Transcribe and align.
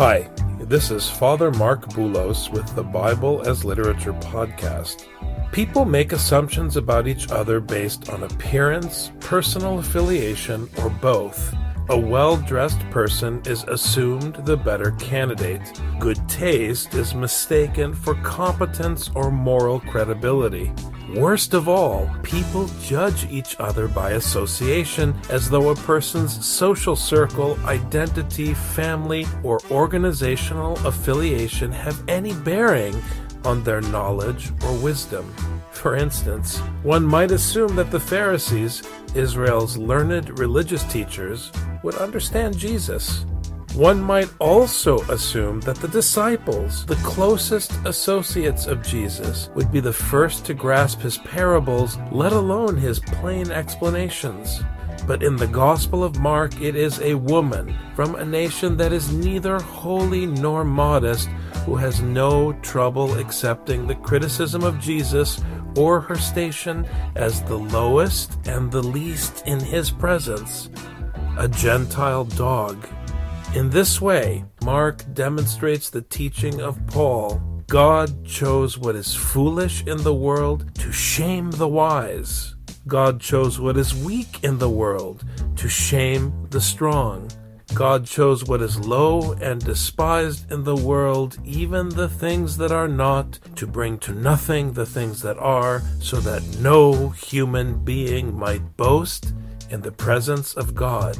Hi, 0.00 0.30
this 0.60 0.90
is 0.90 1.10
Father 1.10 1.50
Mark 1.50 1.86
Boulos 1.90 2.50
with 2.50 2.74
the 2.74 2.82
Bible 2.82 3.46
as 3.46 3.66
Literature 3.66 4.14
podcast. 4.14 5.04
People 5.52 5.84
make 5.84 6.12
assumptions 6.12 6.78
about 6.78 7.06
each 7.06 7.30
other 7.30 7.60
based 7.60 8.08
on 8.08 8.22
appearance, 8.22 9.12
personal 9.20 9.78
affiliation, 9.78 10.70
or 10.78 10.88
both. 10.88 11.54
A 11.90 11.98
well 11.98 12.36
dressed 12.36 12.78
person 12.90 13.42
is 13.46 13.64
assumed 13.64 14.36
the 14.46 14.56
better 14.56 14.92
candidate. 14.92 15.60
Good 15.98 16.20
taste 16.28 16.94
is 16.94 17.16
mistaken 17.16 17.94
for 17.94 18.14
competence 18.22 19.10
or 19.16 19.32
moral 19.32 19.80
credibility. 19.80 20.72
Worst 21.16 21.52
of 21.52 21.68
all, 21.68 22.08
people 22.22 22.68
judge 22.80 23.28
each 23.28 23.56
other 23.58 23.88
by 23.88 24.12
association 24.12 25.16
as 25.30 25.50
though 25.50 25.70
a 25.70 25.74
person's 25.74 26.46
social 26.46 26.94
circle, 26.94 27.58
identity, 27.64 28.54
family, 28.54 29.26
or 29.42 29.58
organizational 29.72 30.74
affiliation 30.86 31.72
have 31.72 32.08
any 32.08 32.34
bearing 32.34 32.94
on 33.44 33.64
their 33.64 33.80
knowledge 33.80 34.52
or 34.62 34.78
wisdom. 34.78 35.34
For 35.80 35.96
instance, 35.96 36.58
one 36.82 37.06
might 37.06 37.30
assume 37.30 37.74
that 37.76 37.90
the 37.90 37.98
Pharisees, 37.98 38.82
Israel's 39.14 39.78
learned 39.78 40.38
religious 40.38 40.84
teachers, 40.84 41.50
would 41.82 41.94
understand 41.94 42.58
Jesus. 42.58 43.24
One 43.72 43.98
might 43.98 44.28
also 44.40 44.98
assume 45.08 45.60
that 45.60 45.76
the 45.76 45.88
disciples, 45.88 46.84
the 46.84 46.96
closest 46.96 47.72
associates 47.86 48.66
of 48.66 48.82
Jesus, 48.82 49.48
would 49.54 49.72
be 49.72 49.80
the 49.80 49.90
first 49.90 50.44
to 50.44 50.52
grasp 50.52 51.00
his 51.00 51.16
parables, 51.16 51.96
let 52.12 52.34
alone 52.34 52.76
his 52.76 52.98
plain 52.98 53.50
explanations. 53.50 54.60
But 55.06 55.22
in 55.22 55.34
the 55.34 55.46
Gospel 55.46 56.04
of 56.04 56.18
Mark, 56.18 56.60
it 56.60 56.76
is 56.76 57.00
a 57.00 57.14
woman 57.14 57.74
from 57.94 58.16
a 58.16 58.24
nation 58.24 58.76
that 58.76 58.92
is 58.92 59.14
neither 59.14 59.58
holy 59.58 60.26
nor 60.26 60.62
modest 60.62 61.30
who 61.64 61.76
has 61.76 62.02
no 62.02 62.52
trouble 62.60 63.18
accepting 63.18 63.86
the 63.86 63.94
criticism 63.94 64.62
of 64.62 64.78
Jesus 64.78 65.40
or 65.76 66.00
her 66.00 66.16
station 66.16 66.86
as 67.16 67.42
the 67.42 67.58
lowest 67.58 68.38
and 68.46 68.70
the 68.70 68.82
least 68.82 69.42
in 69.46 69.60
his 69.60 69.90
presence 69.90 70.70
a 71.38 71.48
Gentile 71.48 72.24
dog. 72.24 72.86
In 73.54 73.70
this 73.70 74.00
way, 74.00 74.44
Mark 74.62 75.02
demonstrates 75.14 75.90
the 75.90 76.02
teaching 76.02 76.60
of 76.60 76.78
Paul. 76.86 77.40
God 77.66 78.24
chose 78.24 78.76
what 78.76 78.94
is 78.94 79.14
foolish 79.14 79.84
in 79.86 80.02
the 80.02 80.14
world 80.14 80.74
to 80.76 80.92
shame 80.92 81.50
the 81.52 81.68
wise. 81.68 82.56
God 82.86 83.20
chose 83.20 83.58
what 83.60 83.76
is 83.76 83.94
weak 83.94 84.42
in 84.42 84.58
the 84.58 84.68
world 84.68 85.24
to 85.56 85.68
shame 85.68 86.46
the 86.50 86.60
strong. 86.60 87.30
God 87.74 88.04
chose 88.04 88.44
what 88.44 88.62
is 88.62 88.78
low 88.78 89.32
and 89.34 89.64
despised 89.64 90.50
in 90.50 90.64
the 90.64 90.76
world, 90.76 91.38
even 91.44 91.88
the 91.88 92.08
things 92.08 92.56
that 92.56 92.72
are 92.72 92.88
not, 92.88 93.38
to 93.56 93.66
bring 93.66 93.98
to 93.98 94.12
nothing 94.12 94.72
the 94.72 94.86
things 94.86 95.22
that 95.22 95.38
are, 95.38 95.82
so 96.00 96.16
that 96.20 96.42
no 96.60 97.10
human 97.10 97.84
being 97.84 98.36
might 98.36 98.76
boast 98.76 99.32
in 99.70 99.80
the 99.80 99.92
presence 99.92 100.54
of 100.54 100.74
God. 100.74 101.16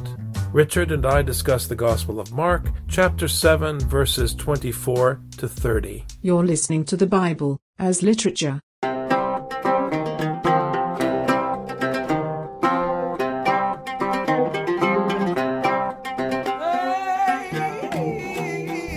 Richard 0.53 0.91
and 0.91 1.05
I 1.05 1.21
discuss 1.21 1.67
the 1.67 1.75
Gospel 1.75 2.19
of 2.19 2.33
Mark, 2.33 2.69
chapter 2.89 3.27
7, 3.27 3.79
verses 3.79 4.35
24 4.35 5.21
to 5.37 5.47
30. 5.47 6.05
You're 6.21 6.45
listening 6.45 6.83
to 6.85 6.97
the 6.97 7.07
Bible 7.07 7.59
as 7.79 8.03
literature. 8.03 8.59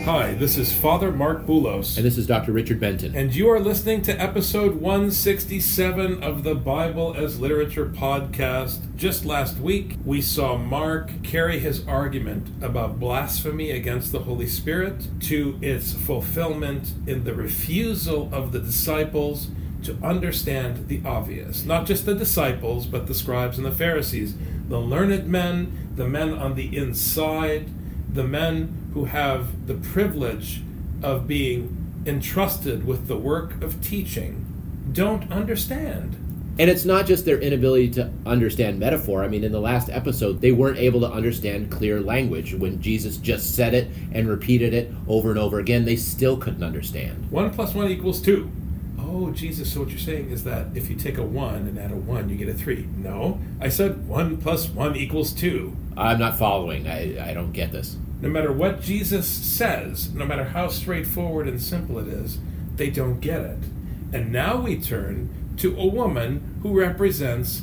Hi, 0.04 0.34
this 0.34 0.58
is 0.58 0.70
Father 0.70 1.10
Mark 1.10 1.46
Boulos. 1.46 1.96
And 1.96 2.04
this 2.04 2.18
is 2.18 2.26
Dr. 2.26 2.52
Richard 2.52 2.78
Benton. 2.78 3.16
And 3.16 3.34
you 3.34 3.48
are 3.48 3.58
listening 3.58 4.02
to 4.02 4.12
episode 4.20 4.74
167 4.74 6.22
of 6.22 6.42
the 6.42 6.54
Bible 6.54 7.14
as 7.16 7.40
Literature 7.40 7.86
podcast. 7.86 8.94
Just 8.96 9.24
last 9.24 9.56
week, 9.56 9.96
we 10.04 10.20
saw 10.20 10.58
Mark 10.58 11.10
carry 11.22 11.58
his 11.58 11.88
argument 11.88 12.48
about 12.62 13.00
blasphemy 13.00 13.70
against 13.70 14.12
the 14.12 14.18
Holy 14.18 14.46
Spirit 14.46 15.08
to 15.22 15.58
its 15.62 15.94
fulfillment 15.94 16.92
in 17.06 17.24
the 17.24 17.32
refusal 17.32 18.28
of 18.30 18.52
the 18.52 18.60
disciples 18.60 19.48
to 19.84 19.96
understand 20.02 20.88
the 20.88 21.00
obvious. 21.06 21.64
Not 21.64 21.86
just 21.86 22.04
the 22.04 22.14
disciples, 22.14 22.84
but 22.84 23.06
the 23.06 23.14
scribes 23.14 23.56
and 23.56 23.66
the 23.66 23.72
Pharisees, 23.72 24.34
the 24.68 24.80
learned 24.80 25.26
men, 25.26 25.92
the 25.96 26.06
men 26.06 26.34
on 26.34 26.56
the 26.56 26.76
inside, 26.76 27.70
the 28.12 28.24
men 28.24 28.83
who 28.94 29.06
have 29.06 29.66
the 29.66 29.74
privilege 29.74 30.62
of 31.02 31.26
being 31.26 32.02
entrusted 32.06 32.86
with 32.86 33.08
the 33.08 33.16
work 33.16 33.60
of 33.62 33.82
teaching 33.82 34.46
don't 34.92 35.30
understand. 35.32 36.16
And 36.56 36.70
it's 36.70 36.84
not 36.84 37.06
just 37.06 37.24
their 37.24 37.40
inability 37.40 37.90
to 37.92 38.12
understand 38.24 38.78
metaphor. 38.78 39.24
I 39.24 39.28
mean, 39.28 39.42
in 39.42 39.50
the 39.50 39.60
last 39.60 39.90
episode, 39.90 40.40
they 40.40 40.52
weren't 40.52 40.78
able 40.78 41.00
to 41.00 41.10
understand 41.10 41.72
clear 41.72 42.00
language. 42.00 42.54
When 42.54 42.80
Jesus 42.80 43.16
just 43.16 43.56
said 43.56 43.74
it 43.74 43.88
and 44.12 44.28
repeated 44.28 44.72
it 44.72 44.92
over 45.08 45.30
and 45.30 45.38
over 45.38 45.58
again, 45.58 45.84
they 45.84 45.96
still 45.96 46.36
couldn't 46.36 46.62
understand. 46.62 47.28
One 47.30 47.50
plus 47.52 47.74
one 47.74 47.88
equals 47.88 48.22
two. 48.22 48.52
Oh, 49.00 49.32
Jesus, 49.32 49.72
so 49.72 49.80
what 49.80 49.90
you're 49.90 49.98
saying 49.98 50.30
is 50.30 50.44
that 50.44 50.68
if 50.76 50.88
you 50.88 50.94
take 50.94 51.18
a 51.18 51.24
one 51.24 51.66
and 51.66 51.78
add 51.78 51.90
a 51.90 51.96
one, 51.96 52.28
you 52.28 52.36
get 52.36 52.48
a 52.48 52.54
three. 52.54 52.86
No, 52.96 53.40
I 53.60 53.68
said 53.68 54.06
one 54.06 54.36
plus 54.36 54.68
one 54.68 54.94
equals 54.94 55.32
two. 55.32 55.76
I'm 55.96 56.20
not 56.20 56.38
following. 56.38 56.86
I, 56.86 57.30
I 57.30 57.34
don't 57.34 57.52
get 57.52 57.72
this. 57.72 57.96
No 58.24 58.30
matter 58.30 58.50
what 58.50 58.80
Jesus 58.80 59.28
says, 59.28 60.14
no 60.14 60.24
matter 60.24 60.44
how 60.44 60.68
straightforward 60.68 61.46
and 61.46 61.60
simple 61.60 61.98
it 61.98 62.08
is, 62.08 62.38
they 62.76 62.88
don't 62.88 63.20
get 63.20 63.42
it. 63.42 63.58
And 64.14 64.32
now 64.32 64.62
we 64.62 64.80
turn 64.80 65.28
to 65.58 65.78
a 65.78 65.86
woman 65.86 66.58
who 66.62 66.72
represents 66.72 67.60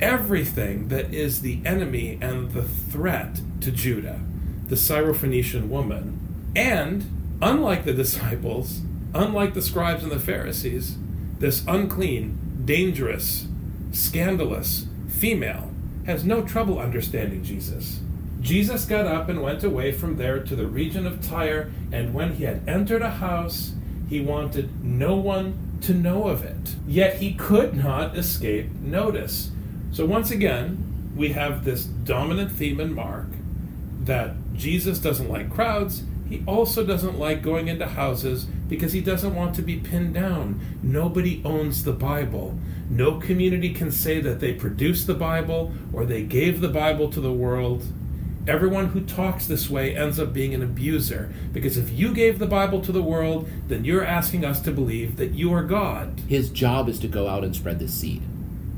everything 0.00 0.88
that 0.88 1.14
is 1.14 1.42
the 1.42 1.60
enemy 1.64 2.18
and 2.20 2.50
the 2.50 2.64
threat 2.64 3.40
to 3.60 3.70
Judah, 3.70 4.20
the 4.66 4.74
Syrophoenician 4.74 5.68
woman. 5.68 6.18
And, 6.56 7.38
unlike 7.40 7.84
the 7.84 7.94
disciples, 7.94 8.80
unlike 9.14 9.54
the 9.54 9.62
scribes 9.62 10.02
and 10.02 10.10
the 10.10 10.18
Pharisees, 10.18 10.96
this 11.38 11.64
unclean, 11.68 12.64
dangerous, 12.64 13.46
scandalous 13.92 14.86
female 15.08 15.70
has 16.06 16.24
no 16.24 16.42
trouble 16.42 16.80
understanding 16.80 17.44
Jesus. 17.44 18.00
Jesus 18.40 18.84
got 18.86 19.06
up 19.06 19.28
and 19.28 19.42
went 19.42 19.62
away 19.62 19.92
from 19.92 20.16
there 20.16 20.40
to 20.40 20.56
the 20.56 20.66
region 20.66 21.06
of 21.06 21.20
Tyre, 21.20 21.70
and 21.92 22.14
when 22.14 22.34
he 22.34 22.44
had 22.44 22.66
entered 22.68 23.02
a 23.02 23.10
house, 23.10 23.72
he 24.08 24.20
wanted 24.20 24.82
no 24.82 25.14
one 25.16 25.78
to 25.82 25.94
know 25.94 26.28
of 26.28 26.42
it. 26.42 26.74
Yet 26.86 27.16
he 27.16 27.34
could 27.34 27.74
not 27.74 28.16
escape 28.16 28.70
notice. 28.80 29.50
So, 29.92 30.06
once 30.06 30.30
again, 30.30 31.12
we 31.14 31.30
have 31.30 31.64
this 31.64 31.84
dominant 31.84 32.52
theme 32.52 32.80
in 32.80 32.94
Mark 32.94 33.26
that 34.04 34.34
Jesus 34.54 34.98
doesn't 34.98 35.28
like 35.28 35.52
crowds. 35.52 36.02
He 36.28 36.42
also 36.46 36.84
doesn't 36.84 37.18
like 37.18 37.42
going 37.42 37.68
into 37.68 37.86
houses 37.86 38.44
because 38.68 38.92
he 38.92 39.00
doesn't 39.00 39.34
want 39.34 39.54
to 39.56 39.62
be 39.62 39.78
pinned 39.78 40.14
down. 40.14 40.60
Nobody 40.82 41.42
owns 41.44 41.84
the 41.84 41.92
Bible. 41.92 42.58
No 42.88 43.18
community 43.18 43.74
can 43.74 43.90
say 43.90 44.20
that 44.20 44.40
they 44.40 44.52
produced 44.52 45.06
the 45.06 45.14
Bible 45.14 45.72
or 45.92 46.06
they 46.06 46.22
gave 46.22 46.60
the 46.60 46.68
Bible 46.68 47.10
to 47.10 47.20
the 47.20 47.32
world. 47.32 47.84
Everyone 48.50 48.88
who 48.88 49.02
talks 49.02 49.46
this 49.46 49.70
way 49.70 49.94
ends 49.94 50.18
up 50.18 50.32
being 50.32 50.54
an 50.54 50.62
abuser. 50.62 51.32
Because 51.52 51.76
if 51.76 51.88
you 51.88 52.12
gave 52.12 52.40
the 52.40 52.48
Bible 52.48 52.80
to 52.80 52.90
the 52.90 53.00
world, 53.00 53.48
then 53.68 53.84
you're 53.84 54.04
asking 54.04 54.44
us 54.44 54.60
to 54.62 54.72
believe 54.72 55.18
that 55.18 55.30
you 55.30 55.54
are 55.54 55.62
God. 55.62 56.18
His 56.26 56.50
job 56.50 56.88
is 56.88 56.98
to 56.98 57.06
go 57.06 57.28
out 57.28 57.44
and 57.44 57.54
spread 57.54 57.78
the 57.78 57.86
seed. 57.86 58.22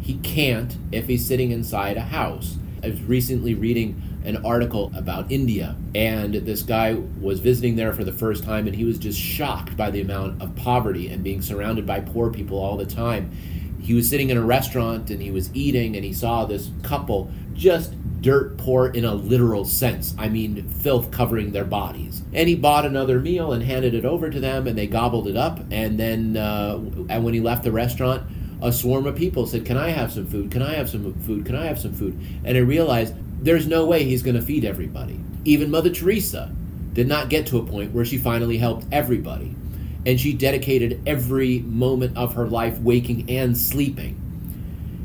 He 0.02 0.16
can't 0.18 0.76
if 0.92 1.06
he's 1.06 1.24
sitting 1.24 1.52
inside 1.52 1.96
a 1.96 2.02
house. 2.02 2.58
I 2.84 2.90
was 2.90 3.00
recently 3.04 3.54
reading 3.54 4.02
an 4.26 4.44
article 4.44 4.92
about 4.94 5.32
India, 5.32 5.74
and 5.94 6.34
this 6.34 6.62
guy 6.62 6.92
was 6.92 7.40
visiting 7.40 7.76
there 7.76 7.94
for 7.94 8.04
the 8.04 8.12
first 8.12 8.44
time, 8.44 8.66
and 8.66 8.76
he 8.76 8.84
was 8.84 8.98
just 8.98 9.18
shocked 9.18 9.74
by 9.74 9.90
the 9.90 10.02
amount 10.02 10.42
of 10.42 10.54
poverty 10.54 11.08
and 11.08 11.24
being 11.24 11.40
surrounded 11.40 11.86
by 11.86 12.00
poor 12.00 12.30
people 12.30 12.58
all 12.58 12.76
the 12.76 12.84
time 12.84 13.30
he 13.82 13.94
was 13.94 14.08
sitting 14.08 14.30
in 14.30 14.36
a 14.36 14.42
restaurant 14.42 15.10
and 15.10 15.20
he 15.20 15.30
was 15.30 15.54
eating 15.54 15.96
and 15.96 16.04
he 16.04 16.12
saw 16.12 16.44
this 16.44 16.70
couple 16.82 17.30
just 17.54 17.94
dirt 18.22 18.56
poor 18.56 18.86
in 18.86 19.04
a 19.04 19.14
literal 19.14 19.64
sense. 19.64 20.14
I 20.16 20.28
mean, 20.28 20.68
filth 20.68 21.10
covering 21.10 21.50
their 21.52 21.64
bodies. 21.64 22.22
And 22.32 22.48
he 22.48 22.54
bought 22.54 22.86
another 22.86 23.18
meal 23.18 23.52
and 23.52 23.62
handed 23.62 23.94
it 23.94 24.04
over 24.04 24.30
to 24.30 24.40
them, 24.40 24.66
and 24.66 24.78
they 24.78 24.86
gobbled 24.86 25.26
it 25.26 25.36
up. 25.36 25.60
And 25.70 25.98
then, 25.98 26.36
uh, 26.36 26.80
and 27.08 27.24
when 27.24 27.34
he 27.34 27.40
left 27.40 27.64
the 27.64 27.72
restaurant, 27.72 28.22
a 28.62 28.72
swarm 28.72 29.06
of 29.06 29.16
people 29.16 29.46
said, 29.46 29.64
"Can 29.64 29.76
I 29.76 29.90
have 29.90 30.12
some 30.12 30.26
food? 30.26 30.52
Can 30.52 30.62
I 30.62 30.74
have 30.74 30.88
some 30.88 31.12
food? 31.14 31.44
Can 31.44 31.56
I 31.56 31.66
have 31.66 31.80
some 31.80 31.92
food?" 31.92 32.18
And 32.44 32.56
I 32.56 32.60
realized 32.60 33.14
there's 33.42 33.66
no 33.66 33.84
way 33.84 34.04
he's 34.04 34.22
going 34.22 34.36
to 34.36 34.42
feed 34.42 34.64
everybody. 34.64 35.18
Even 35.44 35.70
Mother 35.70 35.90
Teresa 35.90 36.54
did 36.92 37.08
not 37.08 37.28
get 37.28 37.46
to 37.48 37.58
a 37.58 37.66
point 37.66 37.92
where 37.92 38.04
she 38.04 38.18
finally 38.18 38.58
helped 38.58 38.86
everybody. 38.92 39.56
And 40.04 40.20
she 40.20 40.32
dedicated 40.32 41.00
every 41.06 41.60
moment 41.60 42.16
of 42.16 42.34
her 42.34 42.46
life, 42.46 42.78
waking 42.78 43.30
and 43.30 43.56
sleeping. 43.56 44.18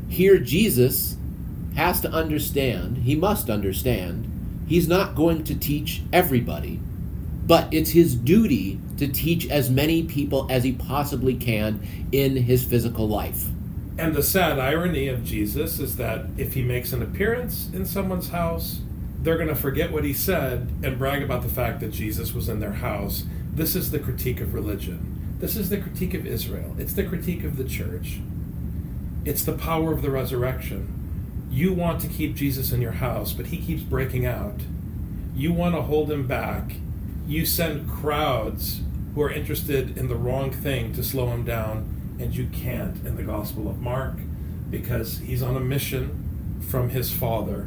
Here, 0.08 0.38
Jesus 0.38 1.16
has 1.76 2.00
to 2.00 2.10
understand, 2.10 2.98
he 2.98 3.14
must 3.14 3.48
understand, 3.48 4.64
he's 4.66 4.88
not 4.88 5.14
going 5.14 5.44
to 5.44 5.54
teach 5.54 6.02
everybody, 6.12 6.80
but 7.46 7.72
it's 7.72 7.90
his 7.90 8.14
duty 8.14 8.80
to 8.96 9.06
teach 9.06 9.48
as 9.48 9.70
many 9.70 10.02
people 10.02 10.46
as 10.50 10.64
he 10.64 10.72
possibly 10.72 11.34
can 11.34 11.80
in 12.10 12.36
his 12.36 12.64
physical 12.64 13.08
life. 13.08 13.46
And 13.96 14.14
the 14.14 14.22
sad 14.22 14.58
irony 14.58 15.08
of 15.08 15.24
Jesus 15.24 15.78
is 15.78 15.96
that 15.96 16.26
if 16.36 16.54
he 16.54 16.62
makes 16.62 16.92
an 16.92 17.02
appearance 17.02 17.68
in 17.72 17.84
someone's 17.84 18.28
house, 18.28 18.80
they're 19.22 19.36
going 19.36 19.48
to 19.48 19.56
forget 19.56 19.90
what 19.90 20.04
he 20.04 20.12
said 20.12 20.68
and 20.82 20.98
brag 20.98 21.22
about 21.22 21.42
the 21.42 21.48
fact 21.48 21.80
that 21.80 21.90
Jesus 21.90 22.32
was 22.32 22.48
in 22.48 22.60
their 22.60 22.74
house. 22.74 23.24
This 23.58 23.74
is 23.74 23.90
the 23.90 23.98
critique 23.98 24.40
of 24.40 24.54
religion. 24.54 25.36
This 25.40 25.56
is 25.56 25.68
the 25.68 25.78
critique 25.78 26.14
of 26.14 26.24
Israel. 26.24 26.76
It's 26.78 26.92
the 26.92 27.02
critique 27.02 27.42
of 27.42 27.56
the 27.56 27.64
church. 27.64 28.20
It's 29.24 29.42
the 29.42 29.52
power 29.52 29.92
of 29.92 30.00
the 30.00 30.12
resurrection. 30.12 31.48
You 31.50 31.72
want 31.72 32.00
to 32.02 32.06
keep 32.06 32.36
Jesus 32.36 32.70
in 32.70 32.80
your 32.80 32.92
house, 32.92 33.32
but 33.32 33.46
he 33.46 33.58
keeps 33.58 33.82
breaking 33.82 34.24
out. 34.24 34.60
You 35.34 35.52
want 35.52 35.74
to 35.74 35.82
hold 35.82 36.08
him 36.08 36.28
back. 36.28 36.74
You 37.26 37.44
send 37.44 37.90
crowds 37.90 38.82
who 39.16 39.22
are 39.22 39.32
interested 39.32 39.98
in 39.98 40.06
the 40.06 40.14
wrong 40.14 40.52
thing 40.52 40.92
to 40.92 41.02
slow 41.02 41.26
him 41.30 41.44
down, 41.44 42.16
and 42.20 42.36
you 42.36 42.46
can't 42.52 43.04
in 43.04 43.16
the 43.16 43.24
Gospel 43.24 43.68
of 43.68 43.80
Mark 43.80 44.14
because 44.70 45.18
he's 45.18 45.42
on 45.42 45.56
a 45.56 45.60
mission 45.60 46.60
from 46.60 46.90
his 46.90 47.12
Father. 47.12 47.66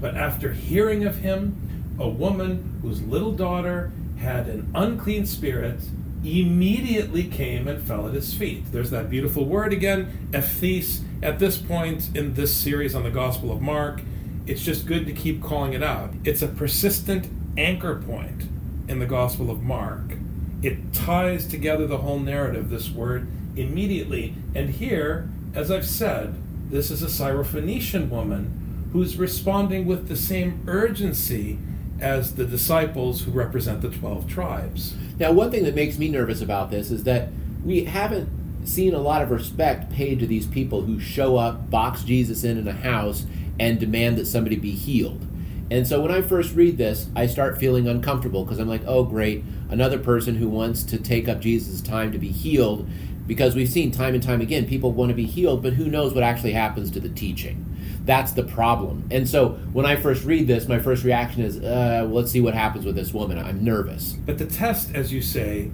But 0.00 0.16
after 0.16 0.54
hearing 0.54 1.04
of 1.04 1.16
him, 1.16 1.96
a 1.98 2.08
woman 2.08 2.78
whose 2.80 3.02
little 3.02 3.32
daughter 3.32 3.92
had 4.18 4.46
an 4.48 4.70
unclean 4.74 5.26
spirit 5.26 5.80
immediately 6.24 7.24
came 7.24 7.68
and 7.68 7.82
fell 7.82 8.08
at 8.08 8.14
his 8.14 8.34
feet. 8.34 8.70
There's 8.72 8.90
that 8.90 9.08
beautiful 9.08 9.44
word 9.44 9.72
again, 9.72 10.30
ephes. 10.32 11.02
At 11.22 11.38
this 11.38 11.56
point 11.56 12.10
in 12.14 12.34
this 12.34 12.54
series 12.54 12.94
on 12.94 13.02
the 13.02 13.10
Gospel 13.10 13.52
of 13.52 13.60
Mark, 13.60 14.02
it's 14.46 14.62
just 14.62 14.86
good 14.86 15.06
to 15.06 15.12
keep 15.12 15.42
calling 15.42 15.72
it 15.72 15.82
out. 15.82 16.10
It's 16.24 16.42
a 16.42 16.48
persistent 16.48 17.28
anchor 17.56 17.96
point 17.96 18.44
in 18.88 18.98
the 18.98 19.06
Gospel 19.06 19.50
of 19.50 19.62
Mark. 19.62 20.14
It 20.62 20.92
ties 20.92 21.46
together 21.46 21.86
the 21.86 21.98
whole 21.98 22.18
narrative, 22.18 22.70
this 22.70 22.90
word, 22.90 23.28
immediately. 23.56 24.34
And 24.54 24.70
here, 24.70 25.28
as 25.54 25.70
I've 25.70 25.86
said, 25.86 26.34
this 26.70 26.90
is 26.90 27.02
a 27.02 27.06
Syrophoenician 27.06 28.08
woman 28.08 28.88
who's 28.92 29.16
responding 29.16 29.86
with 29.86 30.08
the 30.08 30.16
same 30.16 30.64
urgency 30.66 31.58
as 32.00 32.34
the 32.34 32.44
disciples 32.44 33.22
who 33.22 33.30
represent 33.30 33.82
the 33.82 33.90
12 33.90 34.28
tribes. 34.28 34.94
Now, 35.18 35.32
one 35.32 35.50
thing 35.50 35.64
that 35.64 35.74
makes 35.74 35.98
me 35.98 36.08
nervous 36.08 36.40
about 36.40 36.70
this 36.70 36.90
is 36.90 37.04
that 37.04 37.28
we 37.64 37.84
haven't 37.84 38.28
seen 38.64 38.94
a 38.94 38.98
lot 38.98 39.22
of 39.22 39.30
respect 39.30 39.90
paid 39.90 40.20
to 40.20 40.26
these 40.26 40.46
people 40.46 40.82
who 40.82 41.00
show 41.00 41.36
up, 41.36 41.70
box 41.70 42.02
Jesus 42.04 42.44
in 42.44 42.58
in 42.58 42.68
a 42.68 42.72
house, 42.72 43.26
and 43.58 43.80
demand 43.80 44.16
that 44.18 44.26
somebody 44.26 44.56
be 44.56 44.70
healed. 44.70 45.26
And 45.70 45.86
so 45.86 46.00
when 46.00 46.10
I 46.10 46.22
first 46.22 46.54
read 46.54 46.78
this, 46.78 47.08
I 47.14 47.26
start 47.26 47.58
feeling 47.58 47.88
uncomfortable 47.88 48.44
because 48.44 48.58
I'm 48.58 48.68
like, 48.68 48.86
oh, 48.86 49.04
great, 49.04 49.44
another 49.68 49.98
person 49.98 50.36
who 50.36 50.48
wants 50.48 50.82
to 50.84 50.98
take 50.98 51.28
up 51.28 51.40
Jesus' 51.40 51.80
time 51.80 52.12
to 52.12 52.18
be 52.18 52.30
healed. 52.30 52.88
Because 53.26 53.54
we've 53.54 53.68
seen 53.68 53.90
time 53.90 54.14
and 54.14 54.22
time 54.22 54.40
again, 54.40 54.66
people 54.66 54.92
want 54.92 55.10
to 55.10 55.14
be 55.14 55.26
healed, 55.26 55.62
but 55.62 55.74
who 55.74 55.88
knows 55.88 56.14
what 56.14 56.24
actually 56.24 56.52
happens 56.52 56.90
to 56.92 57.00
the 57.00 57.10
teaching. 57.10 57.66
That's 58.08 58.32
the 58.32 58.42
problem. 58.42 59.06
And 59.10 59.28
so 59.28 59.50
when 59.74 59.84
I 59.84 59.96
first 59.96 60.24
read 60.24 60.46
this, 60.46 60.66
my 60.66 60.78
first 60.78 61.04
reaction 61.04 61.42
is, 61.42 61.62
uh, 61.62 62.08
let's 62.10 62.32
see 62.32 62.40
what 62.40 62.54
happens 62.54 62.86
with 62.86 62.94
this 62.94 63.12
woman. 63.12 63.38
I'm 63.38 63.62
nervous. 63.62 64.12
But 64.24 64.38
the 64.38 64.46
test, 64.46 64.94
as 64.94 65.12
you 65.12 65.20
say, 65.20 65.70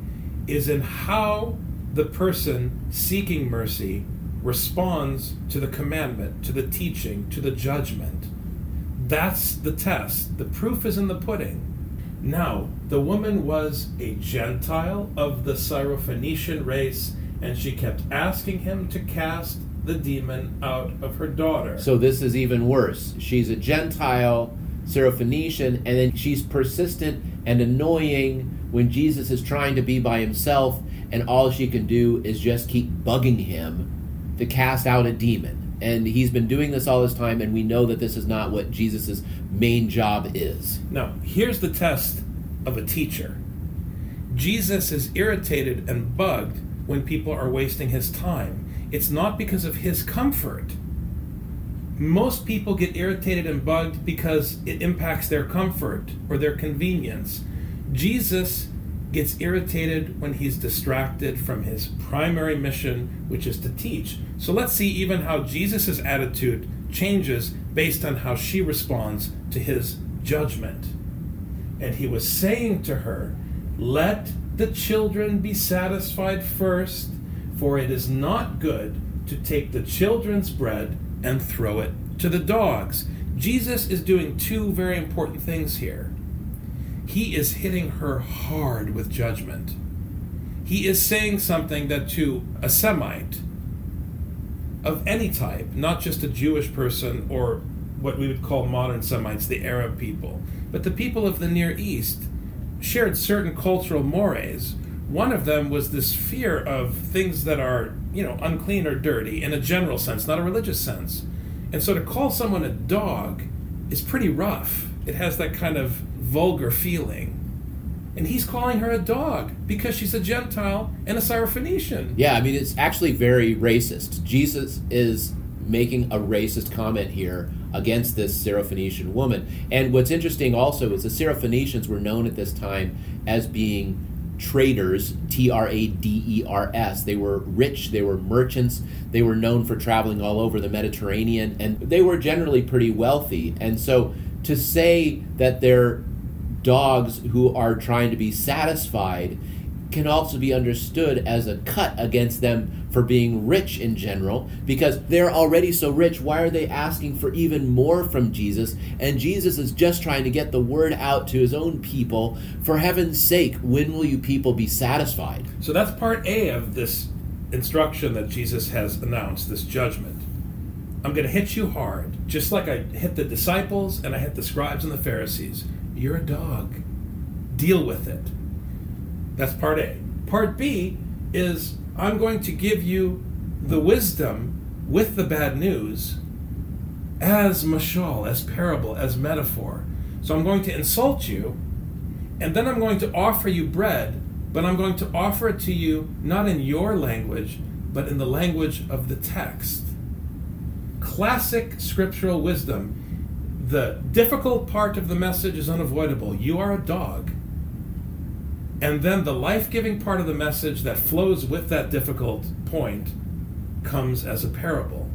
is 0.48 0.69
in 0.69 0.81
how 0.81 1.56
the 1.92 2.04
person 2.04 2.90
seeking 2.90 3.48
mercy 3.48 4.04
responds 4.42 5.34
to 5.50 5.60
the 5.60 5.69
commandment, 5.69 6.44
to 6.46 6.50
the 6.50 6.66
teaching, 6.66 7.31
to 7.31 7.40
the 7.40 7.52
judgment. 7.52 8.25
That's 9.06 9.54
the 9.54 9.70
test. 9.70 10.36
The 10.36 10.44
proof 10.44 10.84
is 10.84 10.98
in 10.98 11.06
the 11.06 11.20
pudding. 11.20 11.60
Now, 12.20 12.69
the 12.88 13.00
woman 13.00 13.46
was 13.46 13.90
a 14.00 14.16
Gentile 14.16 15.08
of 15.16 15.44
the 15.44 15.52
Syrophoenician 15.52 16.66
race, 16.66 17.12
and 17.40 17.56
she 17.56 17.70
kept 17.70 18.02
asking 18.10 18.60
him 18.60 18.88
to 18.88 18.98
cast 18.98 19.60
the 19.84 19.94
demon 19.94 20.58
out 20.62 20.92
of 21.02 21.16
her 21.16 21.26
daughter. 21.26 21.78
So 21.78 21.96
this 21.98 22.22
is 22.22 22.36
even 22.36 22.69
worse. 22.69 23.14
She's 23.19 23.50
a 23.50 23.56
Gentile, 23.56 24.56
Syrophoenician, 24.86 25.76
and 25.76 25.86
then 25.86 26.14
she's 26.16 26.42
persistent 26.42 27.22
and 27.46 27.60
annoying 27.60 28.69
when 28.70 28.90
Jesus 28.90 29.31
is 29.31 29.42
trying 29.42 29.76
to 29.76 29.82
be 29.82 29.98
by 30.00 30.20
himself, 30.20 30.81
and 31.12 31.28
all 31.28 31.50
she 31.50 31.69
can 31.69 31.86
do 31.86 32.22
is 32.25 32.40
just 32.40 32.69
keep 32.69 32.90
bugging 32.90 33.38
him 33.38 34.34
to 34.38 34.46
cast 34.46 34.86
out 34.86 35.06
a 35.06 35.12
demon. 35.12 35.76
And 35.81 36.06
he's 36.06 36.31
been 36.31 36.48
doing 36.48 36.70
this 36.70 36.86
all 36.86 37.02
this 37.02 37.14
time, 37.14 37.40
and 37.40 37.52
we 37.52 37.62
know 37.62 37.84
that 37.86 38.00
this 38.00 38.16
is 38.16 38.26
not 38.26 38.50
what 38.50 38.70
Jesus' 38.70 39.22
main 39.50 39.88
job 39.88 40.31
is. 40.34 40.81
Now, 40.90 41.12
here's 41.22 41.60
the 41.60 41.70
test 41.70 42.20
of 42.64 42.76
a 42.76 42.84
teacher 42.84 43.36
Jesus 44.34 44.90
is 44.90 45.10
irritated 45.14 45.88
and 45.88 46.16
bugged 46.16 46.58
when 46.86 47.02
people 47.02 47.32
are 47.32 47.48
wasting 47.48 47.90
his 47.90 48.10
time 48.10 48.73
it's 48.94 49.11
not 49.11 49.37
because 49.37 49.64
of 49.64 49.79
his 49.79 50.05
comfort. 50.05 50.67
Most 51.99 52.46
people 52.46 52.76
get 52.76 52.94
irritated 52.94 53.44
and 53.44 53.64
bugged 53.64 54.06
because 54.06 54.64
it 54.64 54.81
impacts 54.82 55.29
their 55.29 55.43
comfort 55.43 56.11
or 56.29 56.38
their 56.38 56.56
convenience. 56.56 57.43
Jesus 57.91 58.69
gets 59.11 59.41
irritated 59.41 60.20
when 60.20 60.35
he's 60.35 60.56
distracted 60.56 61.41
from 61.41 61.64
his 61.64 61.88
primary 61.88 62.56
mission, 62.56 63.26
which 63.26 63.49
is 63.49 63.58
to 63.62 63.69
teach. 63.70 64.19
So 64.38 64.52
let's 64.52 64.73
see 64.73 64.91
even 64.91 65.23
how 65.23 65.41
Jesus' 65.43 65.99
attitude 65.99 66.69
changes 66.93 67.50
based 67.50 68.05
on 68.05 68.19
how 68.19 68.37
she 68.37 68.62
responds 68.62 69.32
to 69.50 69.58
his 69.58 69.96
judgment. 70.23 70.85
And 71.81 71.96
he 71.96 72.06
was 72.06 72.29
saying 72.29 72.85
to 72.85 72.99
her, 72.99 73.35
Let 73.76 74.31
the 74.56 74.69
children 74.69 75.41
be 75.41 75.52
satisfied 75.52 76.44
first 76.44 77.10
for 77.58 77.79
it 77.79 77.91
is 77.91 78.08
not 78.08 78.58
good 78.58 79.01
to 79.29 79.37
take 79.37 79.73
the 79.73 79.82
children's 79.82 80.51
bread 80.51 80.99
and 81.23 81.43
throw 81.43 81.81
it 81.81 81.93
to 82.19 82.29
the 82.29 82.39
dogs. 82.39 83.06
Jesus 83.37 83.89
is 83.89 84.03
doing 84.03 84.37
two 84.37 84.73
very 84.73 84.96
important 84.96 85.43
things 85.43 85.79
here. 85.79 86.13
He 87.06 87.37
is 87.37 87.55
hitting 87.55 87.93
her 87.93 88.20
hard 88.20 88.94
with 88.94 89.11
judgment. 89.11 89.73
He 90.65 90.87
is 90.87 91.05
saying 91.05 91.41
something 91.41 91.89
that 91.89 92.08
to 92.11 92.43
a 92.63 92.69
Semite 92.69 93.41
of 94.82 95.06
any 95.06 95.31
type, 95.31 95.73
not 95.75 96.01
just 96.01 96.23
a 96.23 96.29
Jewish 96.29 96.73
person 96.73 97.27
or 97.31 97.56
what 98.01 98.19
we 98.19 98.29
would 98.29 98.43
call 98.43 98.67
modern 98.67 99.03
Semites, 99.03 99.46
the 99.46 99.65
Arab 99.65 99.99
people, 99.99 100.43
but 100.70 100.84
the 100.84 100.91
people 100.91 101.27
of 101.27 101.39
the 101.39 101.49
Near 101.49 101.70
East, 101.70 102.23
shared 102.81 103.17
certain 103.17 103.56
cultural 103.56 104.03
mores 104.03 104.75
one 105.08 105.32
of 105.32 105.44
them 105.44 105.70
was 105.70 105.91
this 105.91 106.15
fear 106.15 106.58
of 106.58 106.94
things 106.94 107.44
that 107.44 107.61
are, 107.61 107.94
you 108.13 108.23
know, 108.23 108.39
unclean 108.41 108.87
or 108.87 108.94
dirty 108.94 109.43
in 109.43 109.53
a 109.53 109.61
general 109.61 109.99
sense, 109.99 110.27
not 110.27 110.39
a 110.39 110.43
religious 110.43 110.81
sense. 110.81 111.25
And 111.73 111.82
so 111.82 111.94
to 111.94 112.01
call 112.01 112.31
someone 112.31 112.65
a 112.65 112.70
dog 112.70 113.43
is 113.91 114.01
pretty 114.01 114.29
rough. 114.29 114.87
It 115.06 115.15
has 115.17 115.37
that 115.39 115.55
kind 115.55 115.77
of 115.77 115.91
vulgar 115.91 116.70
feeling. 116.70 117.41
And 118.17 118.29
he's 118.29 118.44
calling 118.44 118.79
her 118.79 118.91
a 118.91 118.99
dog 118.99 119.53
because 119.67 119.96
she's 119.96 120.15
a 120.15 120.20
Gentile 120.20 120.94
and 121.06 121.19
a 121.19 121.20
Syrophoenician. 121.20 122.15
Yeah, 122.17 122.34
I 122.34 122.41
mean, 122.41 122.55
it's 122.55 122.77
actually 122.79 123.13
very 123.13 123.55
racist. 123.56 124.23
Jesus 124.23 124.81
is 124.89 125.32
making 125.67 126.13
a 126.13 126.19
racist 126.19 126.70
comment 126.73 127.11
here 127.11 127.51
against 127.73 128.15
this 128.15 128.43
Syrophoenician 128.43 129.13
woman. 129.13 129.67
And 129.70 129.93
what's 129.93 130.11
interesting 130.11 130.55
also 130.55 130.93
is 130.93 131.03
the 131.03 131.08
Syrophoenicians 131.08 131.89
were 131.89 132.01
known 132.01 132.27
at 132.27 132.37
this 132.37 132.53
time 132.53 132.96
as 133.27 133.46
being 133.46 133.99
traders, 134.38 135.14
T 135.31 135.50
R 135.50 135.69
A 135.69 135.86
D 135.86 136.24
E 136.26 136.44
R 136.46 136.70
S. 136.74 137.05
They 137.05 137.17
were 137.17 137.38
rich, 137.38 137.91
they 137.91 138.03
were 138.03 138.17
merchants, 138.17 138.82
they 139.10 139.22
were 139.22 139.36
known 139.36 139.64
for 139.64 139.76
traveling 139.76 140.20
all 140.20 140.41
over 140.41 140.60
the 140.60 140.69
Mediterranean, 140.69 141.56
and 141.60 141.79
they 141.81 142.03
were 142.03 142.19
generally 142.19 142.62
pretty 142.62 142.91
wealthy. 142.91 143.55
And 143.60 143.79
so 143.79 144.14
to 144.44 144.56
say 144.56 145.22
that 145.36 145.60
they're 145.60 146.03
dogs 146.62 147.20
who 147.32 147.55
are 147.55 147.74
trying 147.74 148.10
to 148.10 148.17
be 148.17 148.32
satisfied 148.32 149.38
can 149.91 150.06
also 150.06 150.38
be 150.38 150.53
understood 150.53 151.26
as 151.26 151.46
a 151.46 151.58
cut 151.58 151.94
against 151.98 152.41
them 152.41 152.88
for 152.91 153.03
being 153.03 153.46
rich 153.46 153.79
in 153.79 153.96
general 153.96 154.48
because 154.64 155.05
they're 155.06 155.31
already 155.31 155.72
so 155.72 155.91
rich. 155.91 156.20
Why 156.20 156.43
are 156.43 156.50
they 156.50 156.69
asking 156.69 157.19
for 157.19 157.32
even 157.34 157.69
more 157.69 158.05
from 158.05 158.32
Jesus? 158.32 158.76
And 159.00 159.19
Jesus 159.19 159.58
is 159.58 159.72
just 159.72 160.03
trying 160.03 160.24
to 160.24 160.31
get 160.31 160.53
the 160.53 160.60
word 160.60 160.93
out 160.93 161.29
to 161.29 161.38
his 161.38 161.53
own 161.53 161.81
people. 161.81 162.38
For 162.62 162.79
heaven's 162.79 163.20
sake, 163.20 163.56
when 163.62 163.93
will 163.93 164.05
you 164.05 164.19
people 164.19 164.53
be 164.53 164.67
satisfied? 164.67 165.46
So 165.60 165.72
that's 165.72 165.91
part 165.98 166.26
A 166.26 166.48
of 166.50 166.74
this 166.74 167.08
instruction 167.53 168.14
that 168.14 168.29
Jesus 168.29 168.70
has 168.70 169.00
announced, 169.03 169.48
this 169.48 169.62
judgment. 169.62 170.22
I'm 171.05 171.12
going 171.12 171.26
to 171.26 171.32
hit 171.32 171.55
you 171.55 171.69
hard, 171.69 172.26
just 172.26 172.50
like 172.50 172.69
I 172.69 172.79
hit 172.79 173.17
the 173.17 173.24
disciples 173.24 174.03
and 174.03 174.14
I 174.14 174.19
hit 174.19 174.34
the 174.34 174.43
scribes 174.43 174.84
and 174.84 174.93
the 174.93 174.98
Pharisees. 174.98 175.64
You're 175.94 176.17
a 176.17 176.24
dog. 176.24 176.76
Deal 177.56 177.84
with 177.84 178.08
it. 178.08 178.24
That's 179.36 179.55
part 179.55 179.79
A. 179.79 179.96
Part 180.26 180.56
B 180.56 180.96
is 181.32 181.76
I'm 181.96 182.19
going 182.19 182.41
to 182.41 182.53
give 182.53 182.82
you 182.82 183.22
the 183.62 183.81
wisdom 183.81 184.60
with 184.88 185.17
the 185.17 185.24
bad 185.24 185.58
news 185.58 186.17
as 187.20 187.64
mashal, 187.64 188.29
as 188.29 188.43
parable, 188.43 188.96
as 188.96 189.17
metaphor. 189.17 189.84
So 190.22 190.36
I'm 190.36 190.44
going 190.44 190.62
to 190.62 190.74
insult 190.74 191.29
you, 191.29 191.56
and 192.41 192.55
then 192.55 192.67
I'm 192.67 192.79
going 192.79 192.98
to 192.98 193.12
offer 193.12 193.48
you 193.48 193.67
bread, 193.67 194.20
but 194.53 194.64
I'm 194.64 194.76
going 194.76 194.96
to 194.96 195.10
offer 195.14 195.48
it 195.48 195.60
to 195.60 195.72
you 195.72 196.14
not 196.22 196.48
in 196.48 196.60
your 196.60 196.96
language, 196.96 197.58
but 197.93 198.08
in 198.08 198.19
the 198.19 198.26
language 198.26 198.82
of 198.88 199.08
the 199.08 199.17
text. 199.17 199.84
Classic 201.00 201.81
scriptural 201.81 202.41
wisdom. 202.41 203.00
The 203.69 204.03
difficult 204.12 204.69
part 204.69 204.96
of 204.96 205.08
the 205.08 205.14
message 205.14 205.56
is 205.56 205.70
unavoidable. 205.70 206.34
You 206.34 206.58
are 206.58 206.72
a 206.72 206.79
dog. 206.79 207.31
And 208.84 209.00
then 209.00 209.24
the 209.24 209.32
life 209.32 209.70
giving 209.70 209.98
part 209.98 210.20
of 210.20 210.26
the 210.26 210.34
message 210.34 210.82
that 210.82 210.98
flows 210.98 211.46
with 211.46 211.70
that 211.70 211.91
difficult 211.91 212.44
point 212.67 213.12
comes 213.82 214.26
as 214.26 214.44
a 214.44 214.48
parable. 214.48 215.08